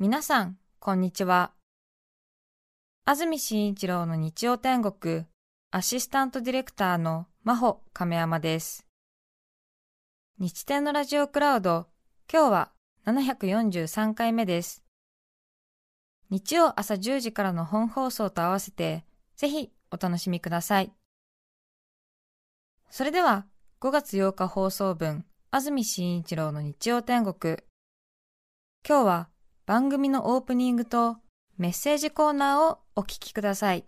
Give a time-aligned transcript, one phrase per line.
[0.00, 1.50] 皆さん、こんにちは。
[3.04, 5.24] 安住紳一郎の日曜天国、
[5.72, 8.86] アシスタントディレクターの真帆亀山です。
[10.38, 11.88] 日天のラジオクラウド、
[12.32, 12.70] 今日は
[13.06, 14.84] 743回目です。
[16.30, 19.04] 日曜朝10時からの本放送と合わせて、
[19.34, 20.92] ぜひお楽しみください。
[22.88, 23.46] それでは、
[23.80, 27.56] 5月8日放送分、安住紳一郎の日曜天国。
[28.86, 29.28] 今日は
[29.68, 31.18] 番組のオープニングと
[31.58, 33.84] メッセージコーナーをお聞きください。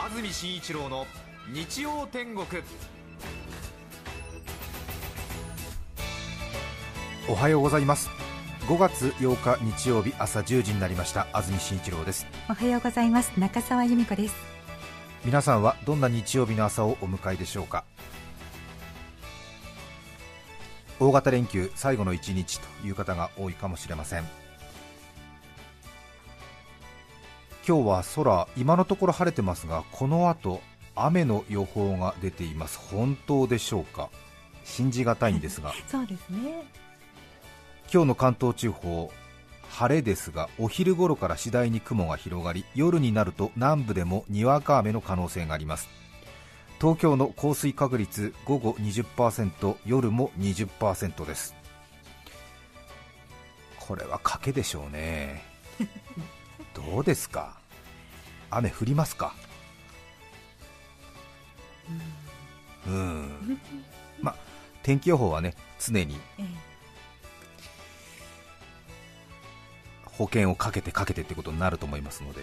[0.00, 1.04] 安住紳一郎の
[1.52, 2.46] 日曜天国。
[7.28, 8.08] おはようございます。
[8.68, 11.26] 5月8日日曜日朝10時になりました。
[11.34, 12.26] 安住紳一郎です。
[12.48, 13.38] おはようございます。
[13.38, 14.34] 中澤由美子です。
[15.26, 17.84] 皆さんはどんな日曜日の朝をお迎えでしょうか？
[21.00, 24.24] 大型連休最後の一日という方が多いかもしれません。
[27.66, 30.60] 今日は空今のところ晴れてますがこの後
[30.94, 32.78] 雨の予報が出ています。
[32.78, 34.10] 本当でしょうか？
[34.64, 35.72] 信じがたいんですが。
[35.88, 36.64] そうですね。
[37.92, 39.10] 今日の関東地方
[39.70, 45.88] 晴れですがお昼頃から次第に雲が広がり夜になると南部でもにわか雨の可能性があります
[46.80, 51.54] 東京の降水確率午後20%夜も20%です。
[53.80, 55.42] これは賭けでしょうね。
[56.74, 57.56] どうですか？
[58.50, 59.34] 雨降りますか？
[62.86, 63.58] うん。
[64.20, 64.36] まあ
[64.82, 66.46] 天気予報はね常に、ええ。
[70.06, 72.42] 保険をかけてかけてってことになると思いますので。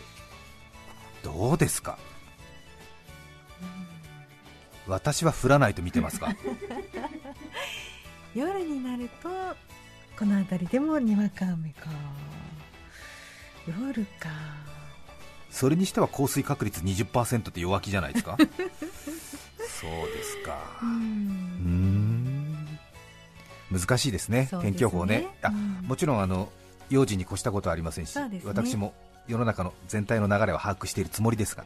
[1.23, 1.99] どうですか、
[4.87, 6.35] 私は降らないと見てますか？
[8.35, 9.29] 夜になると
[10.17, 11.89] この辺りでもにわか雨か。
[13.67, 14.29] 夜か。
[15.49, 18.37] それにしては降水確率20%って弱気じゃないですか？
[18.39, 20.57] そうですか。
[20.81, 22.67] うん。
[23.71, 24.61] 難しいですね、すね。
[24.61, 26.51] 天気予報ね、あもちろんあの
[26.89, 28.93] 用心に越したことはありませんし、ね、私も
[29.27, 31.63] 世の中の全体の流れは把握しているつもりですが、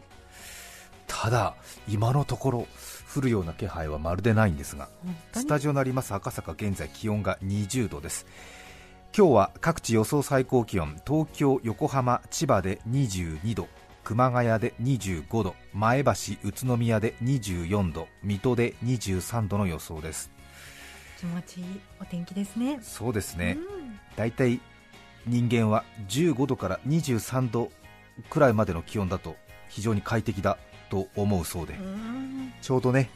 [1.07, 1.55] ただ、
[1.87, 2.67] 今のところ
[3.15, 4.89] 降るような気配はまるでないんですが、
[5.33, 8.25] スタジオのあります赤坂、現在気温が20度です。
[9.17, 13.69] 今日は各地予想最高気温東京、横浜、千葉で22度
[14.03, 16.11] 熊谷で25度前橋、
[16.43, 20.29] 宇都宮で24度水戸で23度の予想です。
[21.17, 22.79] 気持ちいいお天気ですね。
[22.81, 23.57] そうですね、
[24.17, 24.59] だいたい
[25.25, 27.71] 人間は15度から23度
[28.29, 29.37] くらいまでの気温だと
[29.69, 30.57] 非常に快適だ
[30.89, 31.75] と思うそうで。
[32.61, 33.09] ちょうどね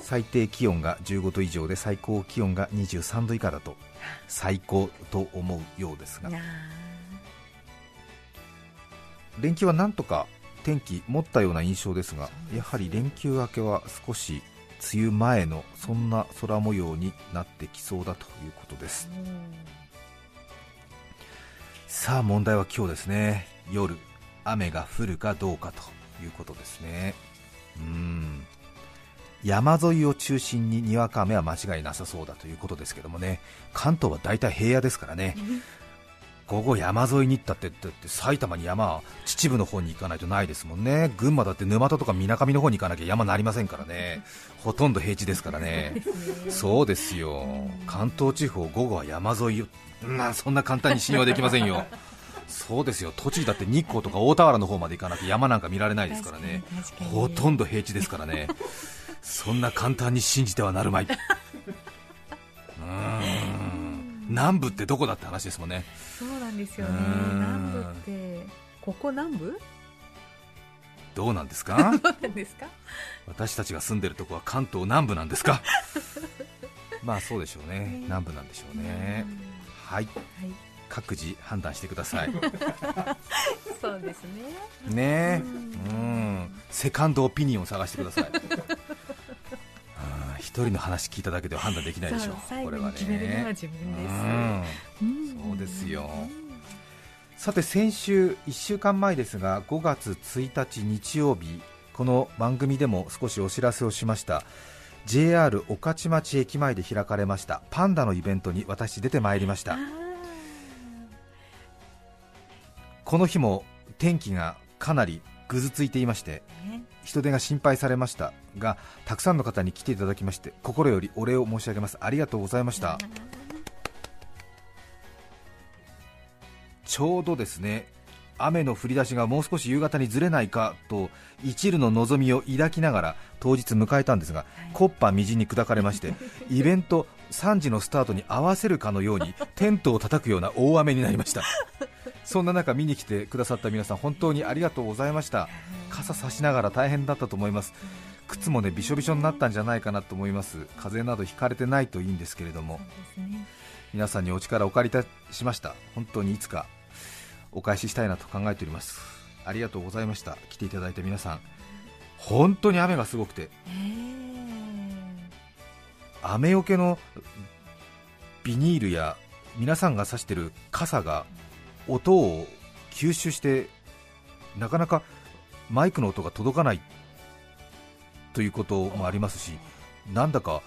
[0.00, 3.76] 最低気温が15度以上で最高気温が23度以下だと
[4.26, 6.30] 最高と思うようですが。
[9.40, 10.26] 連休はなんとか
[10.62, 14.42] 天気持ったような印象ですがやはり連休明けは少し
[14.94, 19.08] 梅雨前のそんな空模様になってきそうだということです。
[21.86, 23.46] さあ問題は今日ですね。
[23.70, 23.96] 夜
[24.44, 25.82] 雨が降るかどうかと
[26.22, 27.14] いうことですね。
[27.78, 28.46] うん。
[29.44, 33.40] 山沿いを中心ににわか雨は間違いなさそうだということですけどもね。
[33.72, 35.36] 関東は大体平野ですからね。
[36.46, 41.10] 午後山沿いに行ったってって埼玉に山秩父の方に行かないとないですもんね。
[41.16, 44.22] 群馬だって沼田とかみなかみの方に行かなきゃ山なりませんからね。
[44.62, 46.02] ほとんど平地ですからね。
[46.50, 47.46] そうですよ。
[47.86, 49.66] 関東地方午後は山沿い
[50.04, 51.86] まあ、そんな簡単に信用できませんよ。
[52.48, 53.12] そうですよ。
[53.16, 56.62] 栃木だって日光とか大田原の方まで行かなきゃ山なんか見られないですからね、
[57.10, 58.48] ほとんど平地ですからね、
[59.22, 61.06] そんな簡単に信じてはなるまい、
[62.80, 64.26] うん。
[64.28, 65.84] 南部ってどこだって話ですもんね、
[66.18, 66.98] そうなんですよね、
[67.34, 68.46] 南部って、
[68.80, 69.58] ここ南部？
[71.14, 71.92] どうなんですか？
[73.26, 75.60] 私たちが住んでるとこは関東南部なんですか？
[77.04, 79.26] まあそうでしょうね、南部なんでしょうね。
[79.84, 80.16] はい、はい、
[80.92, 82.30] 各自判断してください。
[83.80, 84.24] そうです
[84.86, 84.94] ね。
[84.94, 85.42] ね。
[85.88, 86.62] うん。
[86.70, 88.30] セカンドオピニオンを探してください。
[90.38, 92.64] 一人の話聞いただけでは判断できないでしょう。
[92.64, 93.56] これはね。
[95.00, 96.10] そうですよ。
[97.38, 101.62] さて先週1週間前ですが5月1日日曜日
[101.94, 104.44] この番組でも少しお知らせをしました。
[105.06, 109.76] JR 御徒町駅前で開かれましたパンダのイベントに私出てまいりました
[113.12, 113.62] この日も
[113.98, 116.42] 天気がかなりぐずついていまして
[117.04, 121.98] 人手が心配されましたがたくさんの方に来ていただきまして心よりお礼を申し上げます。
[122.00, 122.96] ありがとうございました。
[126.86, 127.86] ちょうどですね
[128.38, 131.10] 雨の降り出しがもう少し夕方にずれないかと
[131.44, 136.14] 一縷の望みを抱きながら当日迎えたんですが、コッパみじんに砕かれまして
[136.48, 141.42] イベント3時のスタートに合わせるかのようにテントを叩くような大雨になりました
[142.24, 145.48] そんな中見に来てくださった皆さん本当にありがとうございました。
[145.90, 147.74] 傘差しながら大変だったと思います。
[148.28, 150.66] 靴もねびしょびしょになったんじゃないかなと思います。
[150.76, 152.80] 風邪などひかれてないといいんですけれども。
[153.92, 155.74] 皆さんにお力をお借りいたしました。
[155.94, 156.66] 本当にいつか
[157.50, 159.00] お返ししたいなと考えております。
[159.44, 160.38] ありがとうございました。
[160.48, 161.40] 来ていただいた皆さん。
[162.16, 163.50] 本当に雨がすごくて。
[166.22, 166.98] 雨よけの
[168.44, 169.16] ビニールや
[169.58, 171.26] 皆さんが差してる傘が
[171.88, 172.46] 音を
[172.90, 173.68] 吸収して
[174.58, 175.02] なかなか
[175.70, 176.80] マイクの音が届かない
[178.34, 179.52] ということもありますし
[180.12, 180.62] なんだか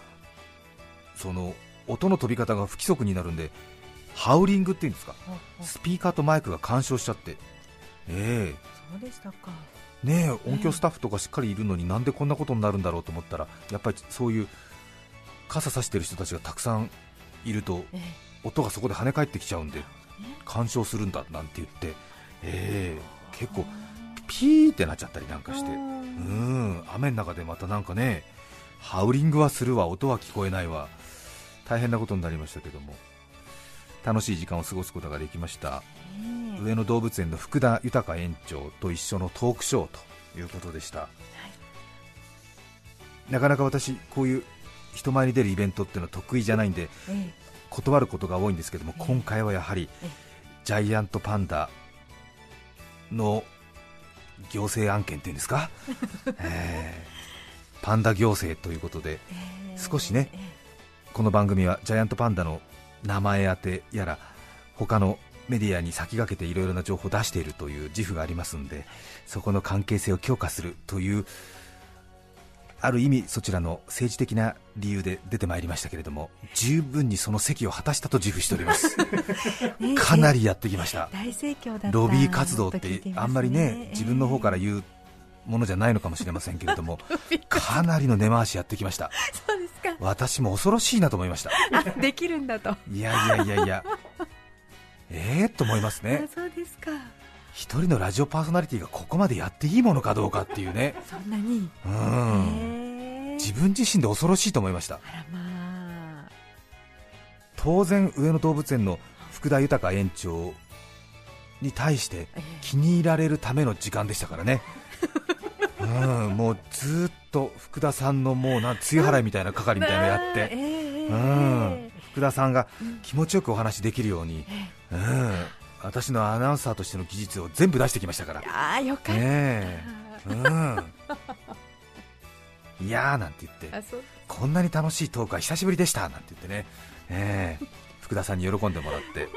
[1.16, 1.54] その
[1.88, 3.52] 音の飛び方が不規則になるんで
[4.16, 5.14] ハウリングっていうんですか
[5.62, 7.38] スピーカーとマイクが干渉しちゃって
[8.08, 8.56] ええ。
[8.92, 9.52] そうでしたか。
[10.04, 14.48] ねえ音響スタッフとかしっかりいるのになんでこんなことになるんだろうと思ったらやっぱりそういう
[15.48, 16.92] 傘さしてる人たちがたくさん
[17.44, 18.00] いるとえ。
[18.44, 19.84] 音がそこで跳ね返ってきちゃうんで
[20.22, 21.94] え干渉するんだなんて言って。
[22.44, 23.02] ええ
[23.38, 23.66] 結構
[24.28, 25.70] ピーってなっちゃったりなんかして。
[25.70, 25.78] うー。
[25.78, 28.24] ん雨の中でまたなんかね
[28.80, 30.88] ハウリングはするわ音は聞こえないわ。
[31.68, 32.96] 大変なことになりましたけども。
[34.06, 35.82] 楽しい時間を過ごすことができました。
[36.62, 39.88] 上野動物園の福田豊園長と一緒のトークショー
[40.34, 41.10] ということでした、
[43.30, 44.44] なかなか私こういう
[44.94, 47.34] 人前に出るイベントっていうのは得意じゃないんでえ
[47.76, 49.06] 断ることが多いんですけどもええ。
[49.06, 50.10] 今回はやはりええ。
[50.64, 51.70] ジャイアントパンダ
[53.12, 53.44] の
[54.52, 55.70] 行政案件っていうんですか、
[56.40, 57.16] えー
[57.82, 60.40] パンダ行政ということでえ少しねえ
[61.14, 62.60] この番組はジャイアントパンダの
[63.04, 64.18] 名前当てやら
[64.74, 68.88] 他のメディアに先駆けていろいろな情報を出しているという自負がありますので
[69.28, 71.28] そこの関係性を強化するという
[72.86, 78.96] ある意味そちらの政治的な理由で出てまいりましたけれども十分にその席を果たしたと自負しております。
[79.98, 81.10] かなりやってきました。
[81.12, 84.84] 大盛況だロビー活動ってあんまりね自分の方から言う
[85.46, 87.00] ものじゃないのかもしれませんけれども
[87.50, 89.10] かなりの根回しやってきました。
[89.48, 89.96] そうですか。
[90.00, 91.52] 私も恐ろしいなと思いました。
[91.72, 92.72] あできるんだと。
[92.72, 93.84] あいやいやいやいや。
[95.12, 96.28] ええと思いますね。
[96.34, 96.92] そうですか。
[97.54, 100.94] 一人のラジオパーソナリティがここまでやっていいものかどうかっていうね。
[101.10, 101.70] そんなに。
[101.86, 102.75] うん
[103.46, 105.00] 自分自身で恐ろしいと思いました。
[105.32, 106.30] まあ
[107.56, 109.00] 当然上野動物園の
[109.32, 110.54] 福田豊園長
[111.62, 112.42] に対してええ。
[112.62, 114.62] 気に入られるための時間でしたからね。
[115.80, 121.08] うんもうずっと福田さんのもうなん梅雨払いみたいな係みたいなのやって、え え。
[121.08, 125.46] うん、福田さんがうん気持ちよくお話できるように、えうん、
[125.84, 128.42] 私のアナウンサーとしての技術を全部出してきましたから。
[128.42, 129.84] え、ああよかった、ねえ。
[130.28, 130.84] うん、
[132.82, 133.96] いやーなんて言って
[134.28, 136.66] こんなに楽しいトークは久しぶりでしたなんて言ってね、
[137.10, 137.66] ええ
[138.02, 139.28] 福田さんに喜んでもらって、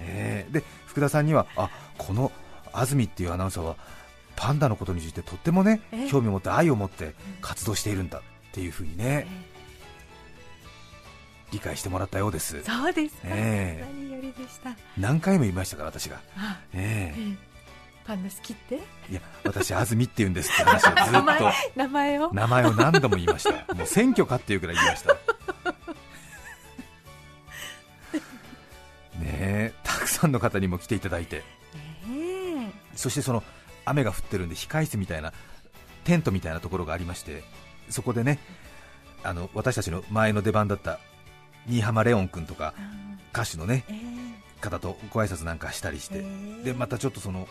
[0.00, 2.30] ええで福田さんにはあこの
[2.72, 3.76] 安住っていうアナウンサーは
[4.36, 9.52] パンダのことについてとってもねええ興味を持って愛を持って活動しているんだっていうふうにねえ
[11.52, 12.56] 理解してもらったようです。
[12.58, 14.74] えそうですか、ええ何よりでした。
[14.98, 17.51] 何回も言いましたから私が、あえええ
[18.04, 18.76] パンダ好きって？
[19.08, 21.12] えいや私安住って言うんですって話をずっと。
[21.12, 21.22] 名
[21.88, 22.32] 前を？
[22.32, 23.74] 名前を何度も言いました。
[23.74, 25.14] もう選挙かっていうくらい言いました。
[29.18, 31.42] ねえたくさんの方にも来ていただいて。
[32.10, 32.72] ええ。
[32.96, 33.42] そしてその
[33.84, 35.32] 雨が降ってるんで控室みたいな
[36.04, 37.42] テントみたいなところがありまして
[37.88, 38.38] そこでね
[39.24, 40.98] あの私たちの前の出番だった
[41.66, 42.80] 新浜レオン君とかあ
[43.32, 43.96] 歌手のねええ。
[44.60, 46.22] 方とご挨拶なんかしたりして、え
[46.60, 46.64] え。
[46.64, 47.48] でまたちょっとその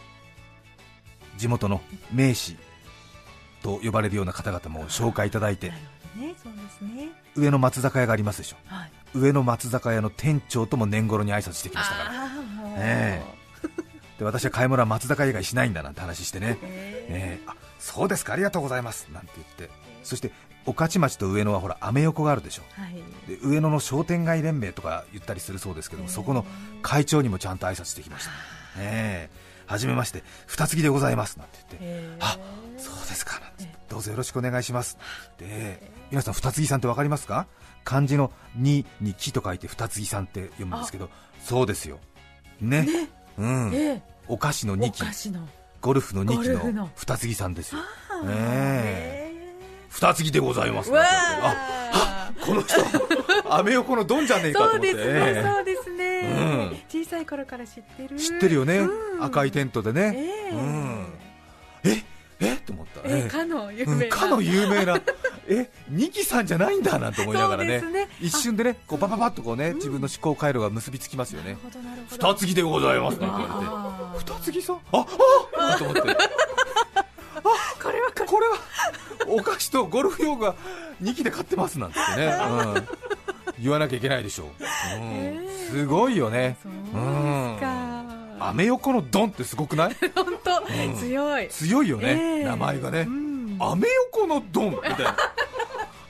[1.41, 1.81] 地元の
[2.13, 2.55] 名士
[3.63, 5.69] と呼ばれるような方々も紹介いただいて
[6.15, 6.35] ね。
[6.41, 7.09] そうですね。
[7.35, 8.57] 上の松坂屋がありますでしょ。
[8.67, 8.91] はい。
[9.15, 12.11] 上の松坂屋の店長とも年頃に挨拶してきましたから。
[12.77, 13.21] え
[14.19, 17.43] で私は買い物は松坂屋以外しないんだなんて話してね、えええ。
[17.47, 19.07] あそうですかありがとうございます。
[19.11, 19.71] なんて言って。
[20.03, 20.31] そして
[20.65, 22.61] 御徒町と上野はほらアメ横があるでしょ。
[22.79, 22.93] はい。
[23.27, 26.45] で上野の商店街連盟とか言ったりするそうですけども、そこの
[26.83, 28.31] 会長にもちゃんと挨拶してきました、
[28.77, 32.37] ええはじめまして二月でございますなんて言って、ええあ
[32.77, 34.97] そうですかなんてえどうぞよろしくお願いします
[35.37, 37.47] で皆さん二月さんって分かりますか？
[37.83, 41.09] 漢字の「に」に「木」と書いて二月さんって読むんですけど
[41.43, 41.99] そうですよ。
[42.59, 42.87] ね。
[43.37, 43.71] うん。
[43.73, 44.01] ええ。
[44.27, 45.03] お菓子のお2期
[45.81, 46.89] ゴルフの2期のの。
[46.95, 47.81] 二月さんですよ。
[47.81, 49.31] ああえ。
[49.89, 51.01] 二継ぎでございますあ
[51.93, 52.75] あこの人
[53.53, 54.91] アメ横のドンじゃねえかと思って。
[54.91, 55.80] そうですねそうです
[56.23, 57.03] ね、うん。
[57.03, 58.17] 小さい頃から知ってる。
[58.17, 59.23] 知ってるよね、うん。
[59.23, 60.55] 赤いテントでね、ええ。
[60.55, 61.05] うん。
[61.83, 62.03] え
[62.43, 64.99] えと思った、えかの有名な、うんかの有名な。
[65.47, 67.81] え二木さんじゃないんだなんて思いながらね。
[67.81, 68.09] ね。
[68.19, 71.57] 一瞬でねこうバババッとこうね、自分の思考回路が結びつきますよね。
[72.09, 73.69] 二継ぎでございますなんて言われて。
[73.69, 74.79] あー二継ぎさん？
[74.91, 75.05] あ
[75.53, 76.01] あと思って。
[77.81, 78.57] これはここれは
[79.27, 80.55] お菓子とゴルフ用具が
[81.01, 82.29] 2機で買ってますなんてね、う
[82.79, 82.87] ん、
[83.61, 85.01] 言わなきゃいけないでしょう、うん。
[85.01, 86.57] えーすごいよね。
[86.61, 86.91] そうです
[87.61, 88.03] か、
[88.39, 89.95] アメ横のドンってすごくない？
[90.13, 90.95] 本当、うん。
[90.97, 91.47] 強い。
[91.47, 92.43] 強いよね、ええ。
[92.43, 93.57] 名前がね、うん。
[93.59, 95.15] アメ横のドンみたいな。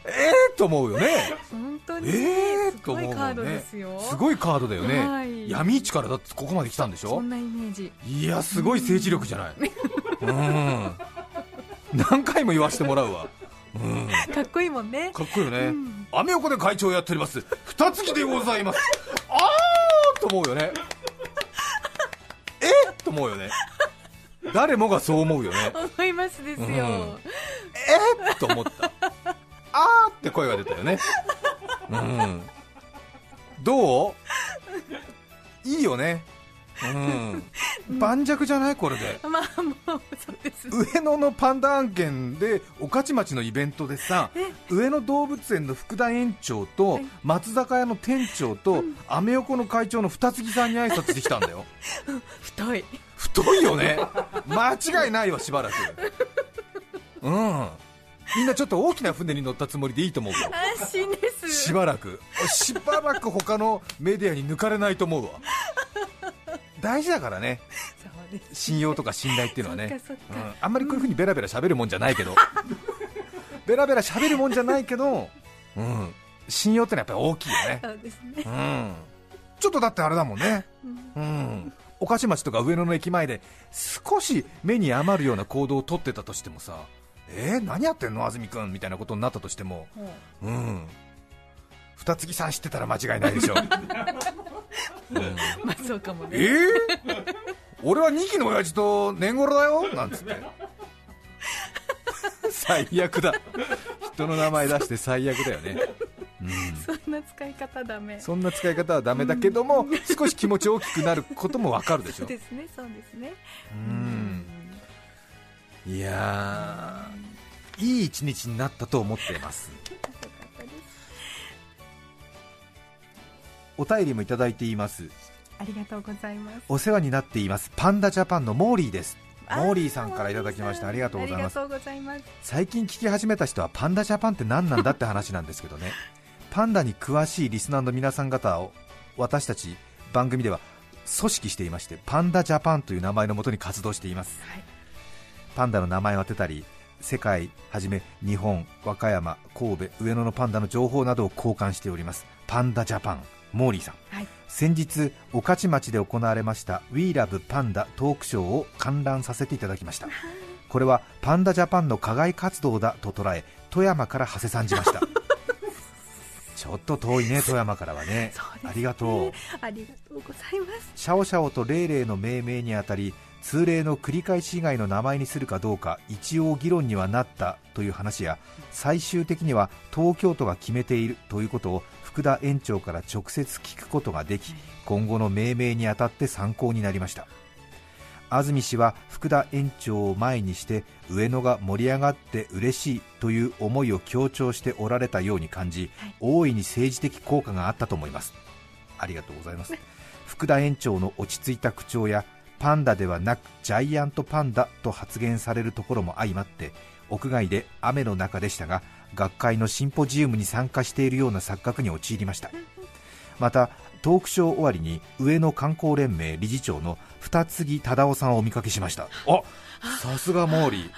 [0.03, 1.31] ええと思うよね。
[1.51, 2.11] 本当に、え
[2.69, 3.15] えすと思うもんね。
[3.15, 3.99] ごいカードですよ。
[3.99, 5.47] すごいカードだよね、はい。
[5.47, 7.09] 闇市からだってここまで来たんでしょ？
[7.09, 7.91] そんなイメージ。
[8.07, 9.53] いやすごい政治力じゃない。
[10.21, 10.91] うん。
[12.09, 13.23] 何回も言わせてもらうわ。
[13.23, 13.40] うん
[14.33, 15.11] かっこいいもんね。
[15.13, 16.07] かっこいいよね、うん。
[16.11, 17.43] アメ横で会長をやっております。
[17.65, 18.79] 二月でございます。
[19.29, 20.71] あーと思うよね。
[22.59, 22.89] え？
[22.91, 23.49] っと思うよね。
[24.53, 25.71] 誰もがそう思うよね。
[25.73, 26.73] 思いますですよ、うん。
[26.73, 28.33] え？
[28.33, 28.91] っと思った。
[29.73, 30.99] あーって声が出たよね。
[31.89, 32.41] うん。
[33.63, 34.13] どう？
[35.63, 36.23] いいよね。
[36.83, 37.43] うん
[37.99, 39.19] 盤石じゃないこれで。
[39.23, 39.75] まあもう
[40.17, 44.29] そうです上野のパンダ案件で御徒町のイベントでさ
[44.69, 47.05] 上野動物園の福田園長とはい。
[47.23, 51.65] 松坂屋の店長とアメ横の会長の二月さんに挨拶してきたんだよ。
[52.41, 52.85] 太い。
[53.15, 53.99] 太いよね。
[54.47, 55.73] 間違いないわしばらく。
[57.21, 57.67] うん。
[58.35, 60.39] みんなちょっと大きな船に乗ったつもりでいいと思うわ
[60.79, 61.51] 安心です。
[61.51, 62.19] しばらく。
[62.47, 65.31] しばらく他のメディアに抜かれないと思うわ
[66.81, 67.59] 大事だからね。
[68.53, 70.01] 信用とか信頼っていうのはね。
[70.09, 70.53] うん。
[70.61, 72.35] あんまりこういうふうにベラベラ喋るもんじゃないけど。
[73.65, 75.29] ベラベラ喋るもんじゃないけど、
[75.77, 76.13] うん、
[76.47, 77.79] 信用ってのはやっぱり大きいよね、
[78.43, 78.95] そうん、
[79.59, 80.65] ちょっとだってあれだもんね、
[81.15, 81.21] うん。
[81.21, 86.75] うん、御徒町とか上野の駅前で少し目に余るような行動をとってたとしてもさ
[87.33, 88.25] えー、何やってんの？
[88.25, 89.87] 安住君みたいなことになったとしても。
[89.95, 90.03] ほ
[90.41, 90.87] ううん。
[91.95, 93.69] 二月さん知ってたら間違いないでしょ、う ん
[95.63, 97.35] まあそうかもえねー、
[97.83, 99.93] 俺は2期の親父と年頃だよ？
[99.93, 100.35] なんつって。
[102.51, 103.33] 最悪だ。
[104.13, 105.77] 人の名前出して最悪だよね、
[106.41, 108.19] うん、そんな使い方ダメ。
[108.19, 109.87] そんな使い方はダメだけども
[110.17, 112.17] 少し気持ち大きくなることもわかるでしょ？
[112.19, 113.33] そうですねそうですね。
[113.73, 114.45] うん。
[115.87, 119.71] いやーいい一日になったと思っています
[123.81, 125.09] お便りもいただいています。
[125.57, 126.57] ありがとうございます。
[126.69, 127.71] お世話になっています。
[127.75, 129.17] パンダジャパンのモーリーです。
[129.47, 130.87] あモーリーさんからいただきました。
[130.87, 131.57] ありがとうございます。
[131.57, 132.23] ありがとうございます。
[132.43, 135.91] 最近聞き始めた人はパンダジャパンって何なんだって話なんですけどね。
[136.51, 138.71] パンダに詳しいリスナーの皆さん方を
[139.17, 139.75] 私たち
[140.13, 140.59] 番組では
[141.19, 144.63] 組織していましてパンダジャパンという名前のもとに活動しています、はい。
[145.55, 146.65] パンダの名前を当てたり
[146.99, 152.25] 世界はじめ日本和歌山神戸上野のパンダの情報などを交換しております。
[152.47, 153.23] パンダジャパン
[153.53, 153.95] モーリーさん。
[154.15, 154.27] はい。
[154.47, 160.07] 先日御徒町で行われました We Love パンダトークショーを観覧させていただきました。
[160.67, 165.01] これはパンダジャパンの課外活動だと捉え富山から馳せ参じました。
[166.55, 168.11] ちょっと遠いね富山からはね。
[168.11, 168.33] ね。
[168.63, 169.31] ありがとう。
[169.61, 170.91] ありがとうございます。
[170.95, 178.37] シャオシャオとレイレイの命名にあたり通例の繰り返し以外の名前にするかどうか一応議論にはなったという話や
[178.71, 184.53] 最終的には東京都が決めているということを福田園長から直接聞くことができ
[184.85, 187.27] 今後の命名にあたって参考になりました。
[188.29, 196.15] 安住氏は福田園長を前にして上野が盛り上がって嬉しいという思いを強調しておられたように感じ、はい。
[196.19, 198.33] 大いに政治的効果があったと思います。
[198.97, 199.73] ありがとうございます。
[200.25, 202.25] 福田園長の落ち着いた口調や
[202.59, 206.71] パンダではなくジャイアントパンダと発言されるところも相まって
[207.09, 208.81] 屋外で雨の中でしたが
[209.15, 212.51] 学会のシンポジウムに参加しているような錯覚に陥りました。
[213.39, 213.69] また
[214.01, 219.07] トークショー終わりに上野観光連盟理事長の二木忠夫さんをお見かけしました。
[219.27, 219.41] あ
[219.99, 220.91] さすがモーリー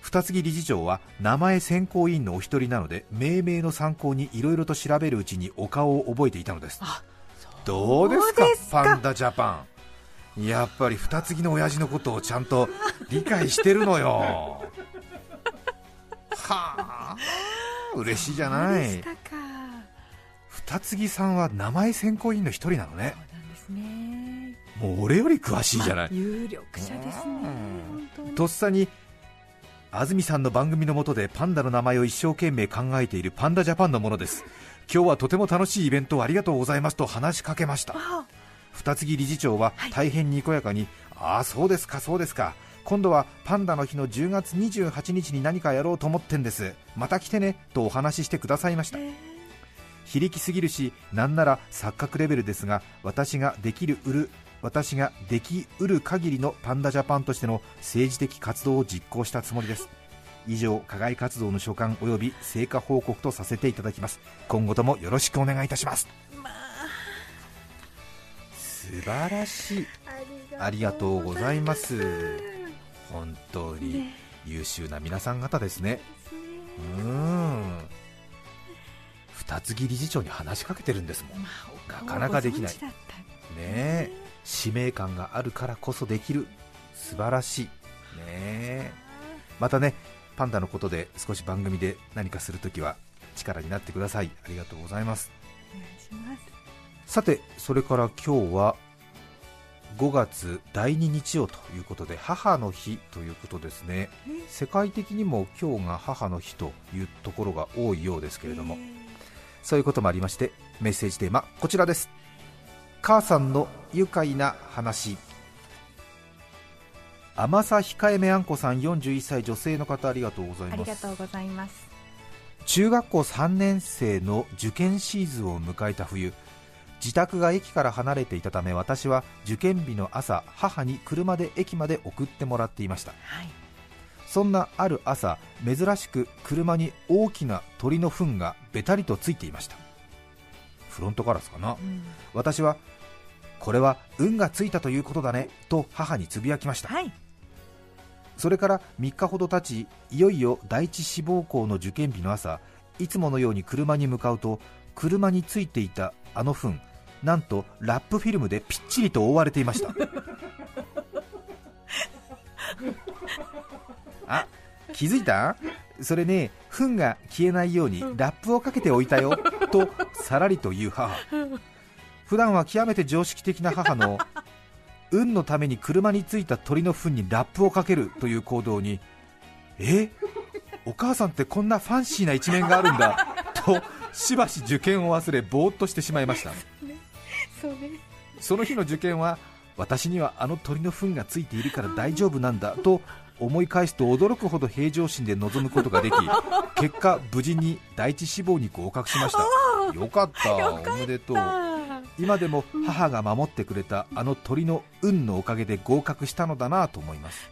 [0.00, 6.78] 二木理事長は名前選考委員のお一人なので命名の参考にいろいろと調べるうちにお顔を覚えていたのです。
[6.82, 7.02] あ
[7.64, 9.64] どうですかパンダジャパ
[10.36, 10.46] ン。
[10.46, 12.68] やっぱり二継ぎの親父のことをちゃんと
[13.10, 14.62] 理解してるのよ
[16.44, 17.16] はあ。
[17.94, 19.02] 嬉しいじゃない。
[20.48, 23.14] 二継ぎさんは名前選考委員の一人なのね。
[23.16, 24.28] そうなんですね。
[24.80, 28.88] もう俺より詳しいじゃない、有力者ですねとっさに
[29.90, 34.44] 安住さんの番組のもとでパンダの名前を一生懸命考えているパンダジャパンのものです。
[34.92, 37.94] 今日はとても楽しいイベントをありがとうございますと話しかけました。
[38.72, 42.54] 二木理事長は大変にこやかに、ああそうですかそうですか
[42.88, 46.72] 今度はパンダの日の10月28日に何かやろうと思ってんです。
[46.96, 48.98] また来てねとお話ししてくださいました。
[50.06, 54.30] 非力すぎるしなんなら錯覚レベルですが私ができる売る
[54.62, 59.90] 私ができうる限りのパンダジャパンとしての政治的活動を実行したつもりです。
[60.46, 64.18] 以上課外活動の所管及び成果報告とさせていただきます。
[64.48, 66.08] 今後ともよろしくお願いいたします、
[66.42, 66.52] まあ、
[68.56, 69.86] 素晴らしい。
[70.58, 72.57] ありがとうございます
[73.10, 74.12] 本当に
[74.44, 76.00] 優秀な皆さん方ですね。
[76.98, 77.88] うん。
[79.32, 81.42] 二木理事長に話しかけてるんですもん、
[81.88, 82.74] なかなかできない。
[83.56, 84.10] ね。
[84.44, 86.46] 使命感があるからこそできる。
[86.94, 87.68] 素晴らしい。
[88.26, 88.92] ね。
[89.60, 89.94] またね
[90.36, 92.96] パンダのことで少し番組で何かするときは
[93.36, 94.30] 力になってください。
[94.44, 95.30] ありがとうございます。
[97.06, 98.76] さてそれから今日は
[99.96, 104.10] 5月第2日曜ということで母の日ということですね。
[104.48, 108.76] 世界的にも今日が母の日というところが多いようですけれども。
[109.62, 112.08] そういうこともありましてメッセージテーマこちらです。
[113.02, 115.16] 母さんの愉快な話。
[117.36, 120.72] 甘さ控えめあんこさん41歳女性の方ありがとうございます。
[120.74, 121.88] ありがとうございます。
[122.66, 126.32] 中学校3年生の受験シーズンを迎えた冬
[127.00, 133.48] 自宅が駅から離れていたため私は受験日の朝母に車で駅まで送ってもらっていました、はい、
[134.26, 139.88] そんなある朝珍しく車に大きな鳥の糞がべたりとついていました。
[140.98, 142.02] フロントガラスかな、うん、
[142.34, 142.76] 私は
[143.60, 147.12] これは運がついたということだねと母につぶやきました、はい、
[148.36, 152.60] それから3日ほど経ちいよいよ第一志望校の受験日の朝
[152.98, 154.60] いつものように車に向かうと
[154.96, 156.80] 車についていたあの糞
[157.22, 159.94] なんとラップフィルムでぴっちりと覆われていました。
[164.26, 164.46] あ
[164.92, 165.56] 気づいた？
[166.00, 169.36] それね糞が消えないようにラップをかけておいたよ
[169.72, 171.16] とさらりと言う母。
[172.26, 174.18] 普段は極めて常識的な母の
[175.10, 179.00] 運のために車についた鳥の糞にラップをかけるという行動に
[179.78, 180.10] え？
[180.84, 186.50] お母さんってこんなファンシーな一面があるんだとしばし受験を忘れぼーっとしてしまいました
[188.40, 189.38] その日の受験は
[189.76, 193.00] 私にはあの鳥の糞がついているから大丈夫なんだと
[193.40, 196.14] 思い返すと驚くほど平常心で臨むことができ
[196.76, 199.44] 結果無事に第一志望に合格しました。
[199.94, 200.54] よかった。
[200.54, 201.36] おめでとう。
[202.18, 207.48] 今でも母が守ってくれたあの鳥の運のおかげで合格したのだなと思います。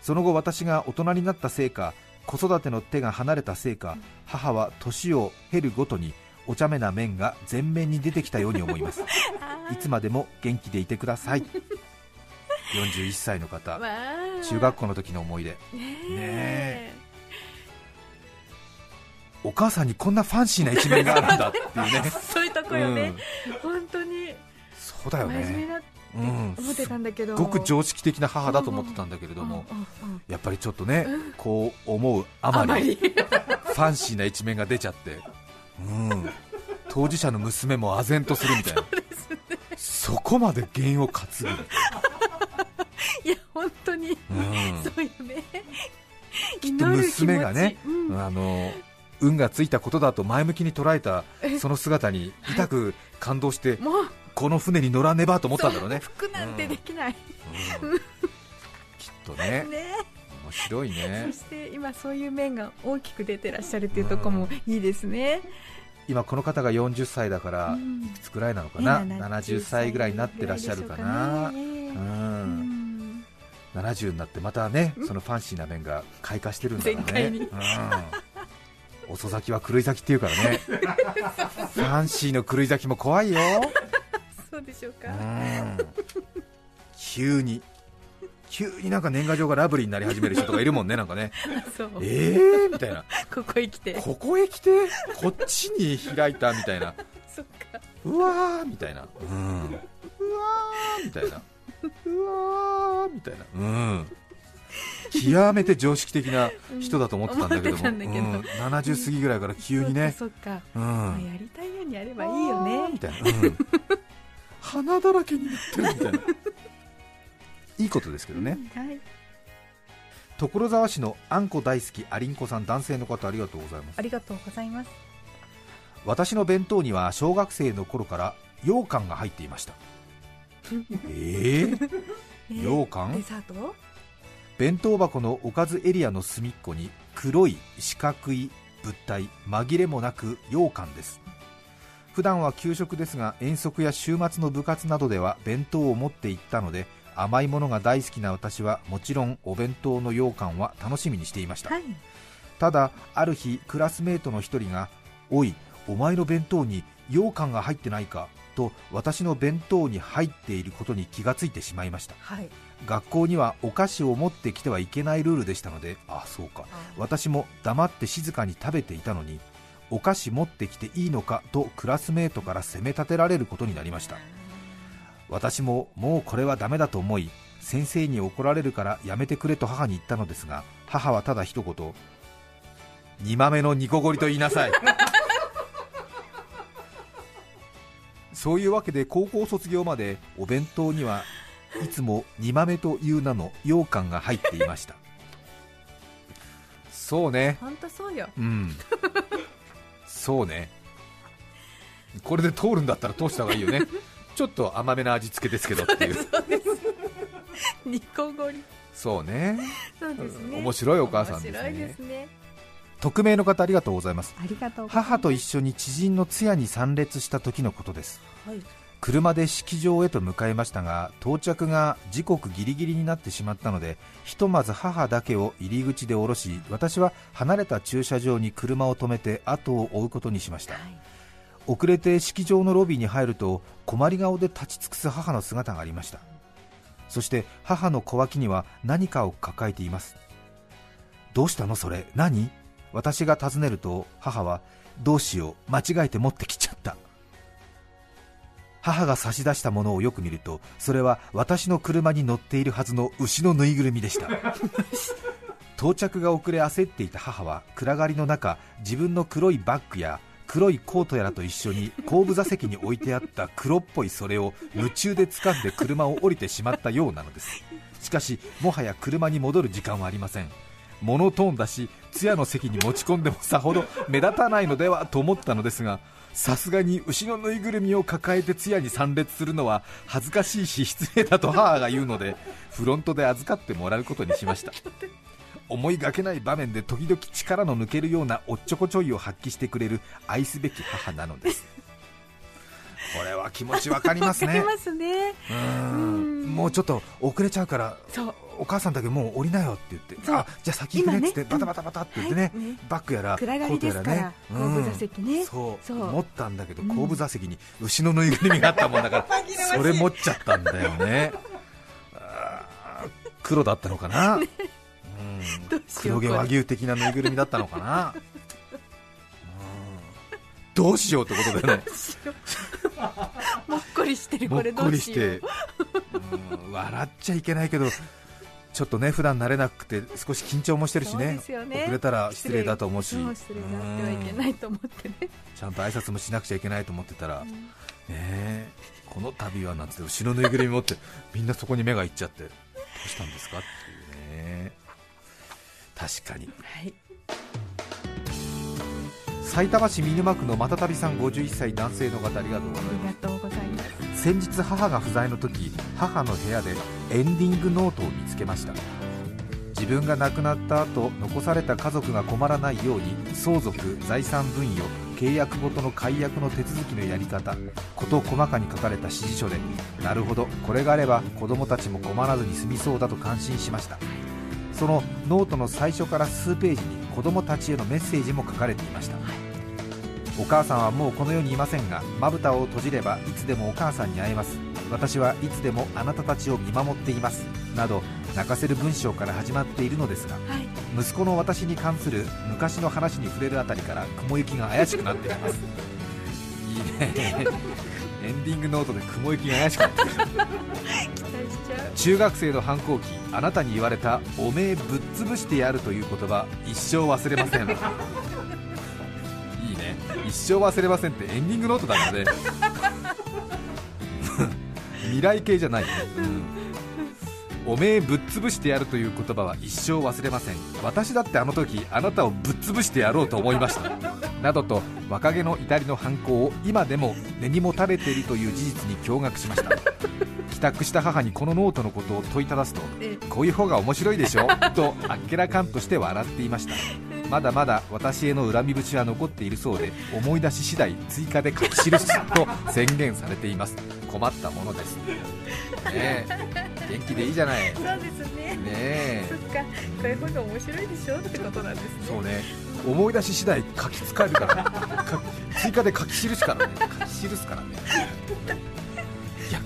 [0.00, 1.92] その後私が大人になったせいか
[2.26, 6.14] 子育ての手が離れたせいか母は年を経るごとに
[6.48, 9.02] お茶目な面が前面に出てきたように思います。
[9.70, 11.44] いつまでも元気でいてください。
[12.72, 13.78] 41歳の方
[14.42, 15.56] 中学校の時の思い出。
[16.10, 16.92] ね
[19.44, 22.10] お母さんにこんなファンシーな一面があるんだっていうね。
[22.10, 23.14] そういうとこよね、
[23.46, 24.34] うん、本当に。
[24.76, 25.82] そうだよね。
[26.14, 27.36] うん、思ってたんだけど。
[27.36, 29.64] すごく常識的な母だと思ってたんだけれども、
[30.26, 31.06] やっぱりちょっとね、
[31.36, 32.96] こう思うあまり。
[32.96, 35.20] ファンシーな一面が出ちゃって、
[35.80, 36.30] うん、
[36.88, 38.82] 当事者の娘も唖然とするみたいな。
[39.76, 41.48] そ,、こまで原因を担ぐ
[43.24, 44.16] いや本当に、うん、
[44.82, 45.44] そうよね。
[46.60, 48.72] きっと娘がね、うん、あの
[49.20, 51.24] 運がついたことだと前向きに捉えた
[51.58, 53.78] その姿に痛く感動して、
[54.34, 55.98] この船に乗らねばと思ったんだろうね。
[56.00, 57.16] 服なんてできない、
[57.82, 57.90] うん。
[57.90, 58.02] うん、きっ
[59.24, 59.66] とね。
[59.68, 60.17] ね
[60.48, 61.28] 面白いね。
[61.30, 65.42] そして今そういう面が大きく出てらっしゃるっていうところもいいですね、
[66.08, 73.24] 今この方が40歳だから、いくつくらいなのかな、70歳ぐらいになってらっしゃるかな、うん、
[73.74, 77.48] 70になってまたね、そのファンシーな面が開花してるんだろうね。
[79.10, 80.60] 遅咲きは狂い咲きっていうからね。
[81.74, 83.40] ファンシーの狂い咲きも怖いよ。
[84.50, 85.08] そうでしょうか。
[86.98, 87.62] 急に
[88.58, 91.30] 急になんか年賀状がラブリーになり始める人とかいるもんね、なんかね、
[92.02, 94.70] えーみたいな、ここへ来て、ここへ来て、
[95.14, 96.92] こっちに開いたみたいな、
[97.32, 97.78] そっか。
[98.04, 101.40] うわーみたいな、うん、うわーみたいな、
[102.04, 104.06] うわーみたいな、うん、
[105.12, 112.90] 極めて常識的な人だと思ってたんだけども、うん、70過ぎぐらいから急にね、そっか、うん、やりたいようにやればいいよね。
[112.92, 113.58] みたいな、うん、
[114.60, 116.18] 花だらけになってるみたいな。
[117.78, 119.00] いいことですけどね、はい、
[120.38, 123.98] 所沢市のあんこ大好きありんこさん男性の方ありがとうございます。
[123.98, 124.90] ありがとうございます。
[126.04, 129.74] 私の弁当には小学生の頃から羊羹が入っていました。
[131.08, 131.90] えー、
[132.48, 133.12] 羊羹？
[133.14, 133.74] デザート？
[134.58, 138.50] 弁当箱のおかずエリアの隅っこに黒い四角い
[138.82, 141.20] 物体紛れもなく羊羹です。
[142.12, 146.86] 普段は給食ですが遠足や週末の部活などでは弁当を持って行ったので
[147.22, 151.82] 甘いものが大好きな私はもちろんお弁当の羊羹は楽しみにしていました、はい。
[152.58, 154.88] ただある日クラスメートの一人が
[155.30, 155.54] 「おい
[155.86, 162.14] お前の弁当に羊羹が入ってないか?」と私の弁当に入っていることに気がついてしまいました。
[162.20, 162.48] はい。
[162.86, 166.64] 学校にはお菓子を持ってきてはいけないルールでしたのであそうか。
[166.96, 169.40] 私も黙って静かに食べていたのに
[169.90, 174.16] お菓子持ってきていいのかとクラスメートから責め立てられることになりました
[175.28, 181.94] 私ももうこれはダメだと思い先生に怒られるからやめてくれと母に言ったのですが母はただ一言
[183.20, 184.72] 煮豆の煮こごりと言いなさい。
[188.32, 191.24] そういうわけで高校卒業までお弁当には
[191.82, 194.94] いつも煮豆という名の羊羹が入っていました。
[196.92, 197.58] そうね。
[197.60, 198.28] 本当そうよ。
[198.38, 198.76] うん。
[200.06, 200.70] そうね。
[202.22, 203.82] これで通るんだったら通した方がいいよね
[204.38, 206.16] ちょっと甘めな味付けですけどっていう。
[207.84, 208.62] ニコゴリ
[208.94, 209.58] そうね。
[209.98, 210.58] そうですね。
[210.58, 211.58] 面白いお母さんですね。
[211.58, 212.28] 面白いですね。
[213.00, 214.36] 匿名の方ありがとうございます。
[214.38, 215.08] ありがとうございます。
[215.08, 218.20] 母と一緒に知人の通夜に参列した時のことです。
[218.46, 218.62] はい。
[219.00, 230.74] 車で式場へと向かいましたが到着が時刻ギリギリになってしまったのでひとまず母だけを入り口で降ろし私は離れた駐車場に車を止めて後を追うことにしました。
[230.74, 231.17] はい
[231.68, 236.18] 遅れて式場のロビーに入ると困り顔で立ち尽くす母の姿がありました。
[237.08, 240.16] そして母の小脇には何かを抱えています。
[241.34, 242.06] どうしたのそれ？
[242.16, 242.50] 何？
[242.94, 244.62] 私が尋ねると母は
[245.02, 246.96] どうしよう間違えて持ってきちゃった。
[248.80, 254.28] 母が差し出したものをよく見るとそれは私の車に乗っているはずの牛のぬいぐるみでした。
[255.76, 267.62] 到着が遅れ焦っていた母は暗がりの中自分の黒いバッグや黒いコートやらと一緒に後部座席に置いてあった黒っぽいそれを夢中で掴んで車を降りてしまったようなのです。
[268.00, 270.48] しかしもはや車に戻る時間はありません。
[271.02, 276.00] モノトーンだし通夜の席に持ち込んでもさほど目立たないのではと思ったのですが
[276.32, 282.36] さすがに牛のぬいぐるみを抱えて通夜に参列するのは恥ずかしいし失礼だと母が言うので
[282.70, 284.72] フロントで預かってもらうことにしました。
[285.68, 291.66] 思いがけない場面で時々力の抜けるようなおっちょこちょいを発揮してくれる愛すべき母なのです。
[293.16, 294.58] これは気持ちわかりますね。
[294.58, 295.34] わかりますね。
[295.50, 295.54] う
[295.96, 296.46] ん。
[296.54, 298.34] もうちょっと遅れちゃうからそう。
[298.58, 302.64] お母さんだけもう降りなよって言ってあじゃあ先行くねって、バタバタバタって言ってね、はい。
[302.64, 304.04] ねバッグやらコ暗がりートやらね。
[304.04, 305.44] ですから後部座席ね。
[305.44, 305.94] そう。
[305.94, 306.88] 持ったんだけどうん。
[306.88, 309.26] 後部座席に牛のぬいぐるみがあったもんだから、
[309.76, 311.32] それ持っちゃったんだよね。
[313.48, 314.38] 黒だったのかな、
[316.02, 318.22] 黒毛和牛的なぬいぐるみだったのかな、うん。
[320.74, 321.84] どうしようってことだよね。
[323.66, 325.42] もっこりしてるこれどうしよう。
[326.72, 327.86] 笑っちゃいけないけど
[328.72, 331.40] ちょっとね普段慣れなくて少し緊張もしてるしね。
[331.68, 331.82] ね。
[331.84, 333.16] 遅れたら失礼だと思うし。
[333.34, 333.60] 失礼。
[333.60, 335.14] になってはいけないと思ってね。
[335.56, 337.52] ちゃんと挨拶もしなくちゃいけないと思ってたら、ね
[338.08, 338.68] え
[339.06, 340.94] この度はなんて後ろぬいぐるみ持って
[341.34, 342.50] みんなそこに目がいっちゃってど
[343.04, 343.97] うしたんですかっていう。
[343.97, 343.97] ね
[345.98, 346.48] 確かに。
[346.62, 346.94] はい。
[349.42, 353.82] 埼玉市見沼区のまたたびさん51歳男性の方ありがとうございま
[354.14, 354.22] す。
[354.22, 356.76] 先日母が不在の時母の部屋で
[357.10, 358.72] エンディングノートを見つけました。
[359.70, 364.82] 自分が亡くなった後残された家族が困らないように相続財産分与
[365.16, 367.56] 契約ごとの解約の手続きのやり方
[367.94, 369.56] 事細かに書かれた指示書で
[370.02, 373.98] なるほどこれがあれば子供たちも困らずに済みそうだと感心しました
[374.78, 379.16] そのノートの最初から数ページに子供たちへのメッセージも書かれていました。
[380.40, 384.58] お母さんはもうこの世にいませんがまぶたを閉じればいつでもお母さんに会えます。
[384.90, 387.44] 私はいつでもあなたたちを見守っています。
[387.74, 388.02] など
[388.36, 390.68] 泣かせる文章から始まっているのですがはい。
[390.96, 395.58] 息子の私に関する昔の話に触れるあたりから雲行きが怪しくなっています。
[396.70, 397.46] いいね。
[398.24, 400.02] エンディングノートで雲行きが怪しくなって
[401.98, 407.62] 中学生の反抗期あなたに言われた「おめえぶっ潰してやる」という言葉一生忘れません。
[407.62, 407.68] いい
[409.76, 409.96] ね。
[410.24, 412.24] 一生忘れませんってエンディングノートだからね。
[415.02, 415.82] 未来系じゃない。
[415.82, 415.94] よね、
[417.66, 417.72] うん。
[417.72, 420.54] おめえぶっ潰してやるという言葉は一生忘れません。
[420.84, 423.90] 私だってあの時あなたをぶっ潰してやろうと思いました。
[424.40, 429.70] などと若気の至りの犯行を今でも根にもたれているという事実に驚愕しました。
[430.50, 432.80] 帰宅した母にこのノートのことを問いただすと
[433.28, 434.46] こういう方が面白いでしょ？
[434.74, 436.74] とあっけらかんとして笑っていました。
[437.30, 443.76] まだまだ私への恨み節は残っているそうで思い出し次第追加で書き記すと 宣言されています。
[444.10, 444.96] 困ったものです。
[444.96, 445.02] ね
[445.94, 446.26] え。
[446.90, 447.72] 元気でいいじゃない。
[447.74, 447.90] そうで
[448.24, 448.56] すね。
[448.56, 449.26] ねえ。
[449.28, 449.60] そっか。
[449.60, 449.66] こ
[450.04, 451.16] ういう方が面白いでしょ？
[451.18, 451.90] ってことなんですね。
[452.08, 452.42] そうね。
[452.86, 454.54] 思い出し次第書き使えるから。
[454.64, 455.22] か
[455.60, 456.72] 追加で書き記すからね。
[456.78, 457.68] 書き記すからね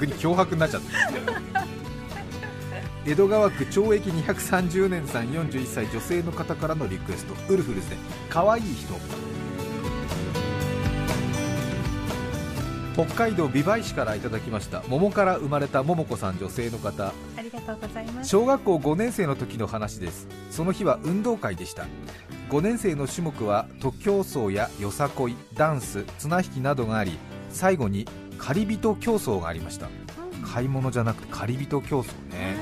[0.02, 0.88] 逆に脅迫になっちゃって
[3.04, 7.34] 江戸川区懲役230年さん41歳女性の方からのリクエスト。
[7.52, 7.96] ウルフルズで
[8.28, 8.94] 可愛い人。
[12.94, 14.84] 北海道美唄市からいただきました。
[14.86, 17.12] 桃から生まれた桃子さん女性の方。
[17.36, 18.30] ありがとうございます。
[18.30, 20.28] 小学校5年生の時の話です。
[20.50, 21.86] その日は運動会でした。
[22.50, 27.18] 5年生の種目は徒競走やよさこいダンス綱引きなどがあり
[27.50, 28.06] 最後に
[28.42, 29.88] 借り人競争がありました。
[30.44, 32.56] 買い物じゃなくて借り人競争ね、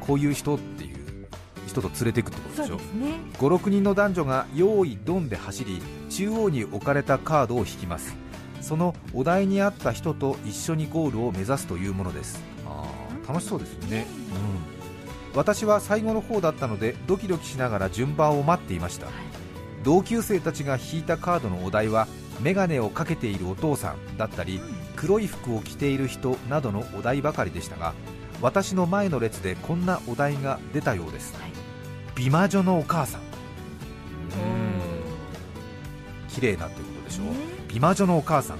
[0.00, 0.06] うん。
[0.06, 0.96] こういう人っていう
[1.66, 2.76] 人と連れていくってことでしょ？
[2.76, 3.20] ね。
[3.34, 8.16] 56人の男女が用意ドンで走り中央に置かれたカードを引きます。
[8.62, 12.40] そのお題に合った人と一緒にゴールを目指すというものです。
[12.66, 14.06] あー楽しそうですよね、
[15.32, 19.08] うん、私は最後の方だったのでドキドキしながら順番を待っていました。
[19.84, 22.08] 同級生たちが引いたカードのお題は
[22.40, 24.60] メガネをかけているお父さんだったり
[24.96, 27.94] 黒い服を着ている人などのお題ばかりでしたが
[28.40, 31.52] 私の前の列でこんなお題が出たようです、はい。
[32.14, 33.20] 美魔女のお母さん。
[36.28, 37.30] 綺麗なってことでしょね。
[37.66, 38.58] 美魔女のお母さん。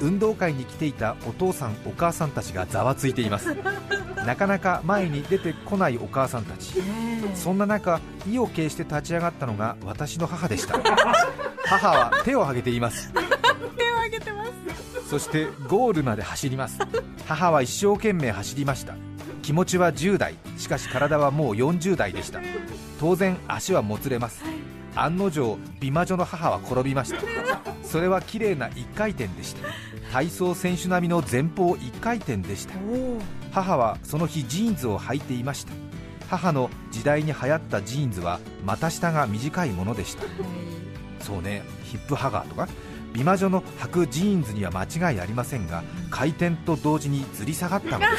[0.00, 3.54] 運動会に来ていたお父さんお母さんたちがざわついています。
[4.24, 6.76] なかなか前に出てこないお母さんたち。
[6.76, 10.78] ねそんな中意を決して立ち上がったのが私の母でした
[11.68, 13.12] 母は手を挙げています。
[13.12, 13.22] 手を
[13.96, 15.08] 挙げてます。
[15.08, 16.78] そしてゴールまで走ります。
[17.26, 18.94] 母は一生懸命走りました。
[19.42, 20.34] 気持ちは10代。
[20.56, 22.40] しかし体はもう40代でした。
[22.98, 24.42] 当然足はもつれます。
[24.96, 27.20] 案の定美魔女の母は転びました。
[27.82, 29.68] それは綺麗な1回転でした。
[30.10, 32.74] 体操選手並みの前方1回転でした。
[33.52, 35.72] 母はその日ジーンズを履いていました。
[36.30, 40.24] 母の時代に流行ったジーンズは股下が短いものでした
[41.20, 42.68] そうねヒップハガーとか
[43.12, 48.12] 美魔女の履くジーンズには間違いありませんが回転と同時にずり下がったのです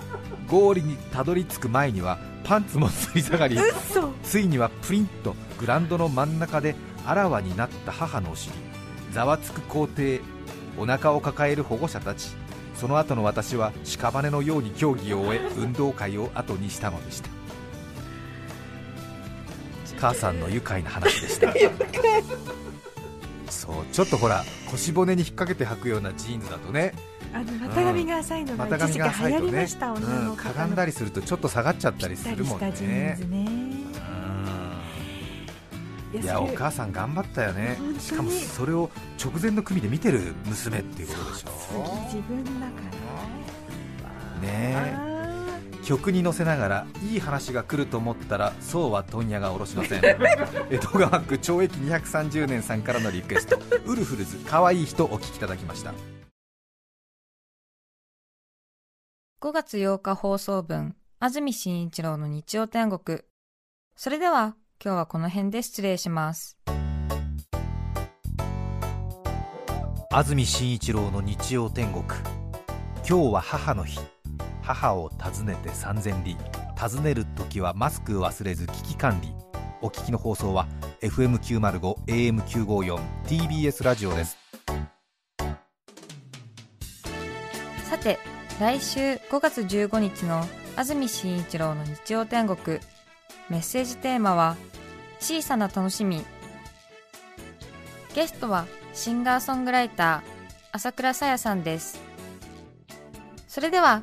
[0.48, 4.12] ゴールにたどり着く前にはパンツもずり下がり嘘。
[4.22, 8.54] ついにはプリンとグラウンドの真ん中であらわになった母のお尻
[9.12, 10.20] ざわつく校庭
[10.78, 12.30] お腹を抱える保護者たち
[12.74, 17.28] その後の私は屍のように競技を終え運動会を後にしたのでした
[19.98, 21.52] 母さんの愉快な話でした。
[23.50, 26.92] そうちょっとほら腰骨に引っ掛けて履くようなジーンズだとね。
[27.32, 33.18] あの股上が浅いのが一時期流行りました、女うん、の方かがんだりするとちょっと下がっちゃったりするもんね。
[36.14, 38.90] いやお母さん頑張ったよねしかもそれを
[39.22, 42.72] 直前の組で見てる娘っていうことでしょ次自分だか
[44.40, 45.07] らね
[45.88, 50.02] 曲に乗せながらいい話が来ると思ったらそうは問屋が下ろしません。
[50.68, 53.58] 江戸川区懲役230年さんからのリクエスト。
[53.86, 55.94] ウルフルズ可愛い人お聞きいただきました。
[59.40, 63.20] 5月8日放送分、安住紳一郎の日曜天国。
[63.96, 66.58] それでは、今日はこの辺で失礼します。
[70.10, 72.04] 安住紳一郎の日曜天国。
[73.08, 73.98] 今日は母の日
[74.62, 76.36] 母を訪ねて三千里
[76.78, 79.32] 訪ねる時はマスク忘れず危機管理
[79.80, 80.66] お聞きの放送は
[81.00, 84.48] FM905 AM954 TBS ラジオです
[87.88, 88.18] さて、
[88.60, 90.44] 来週5月15日の
[90.76, 92.80] 安住紳一郎の日曜天国。
[93.48, 94.58] メッセージテーマは、
[95.20, 96.22] 小さな楽しみ。
[98.14, 101.98] ゲストはシンガーソングライター、朝倉さやさんです。
[103.46, 104.02] それでは、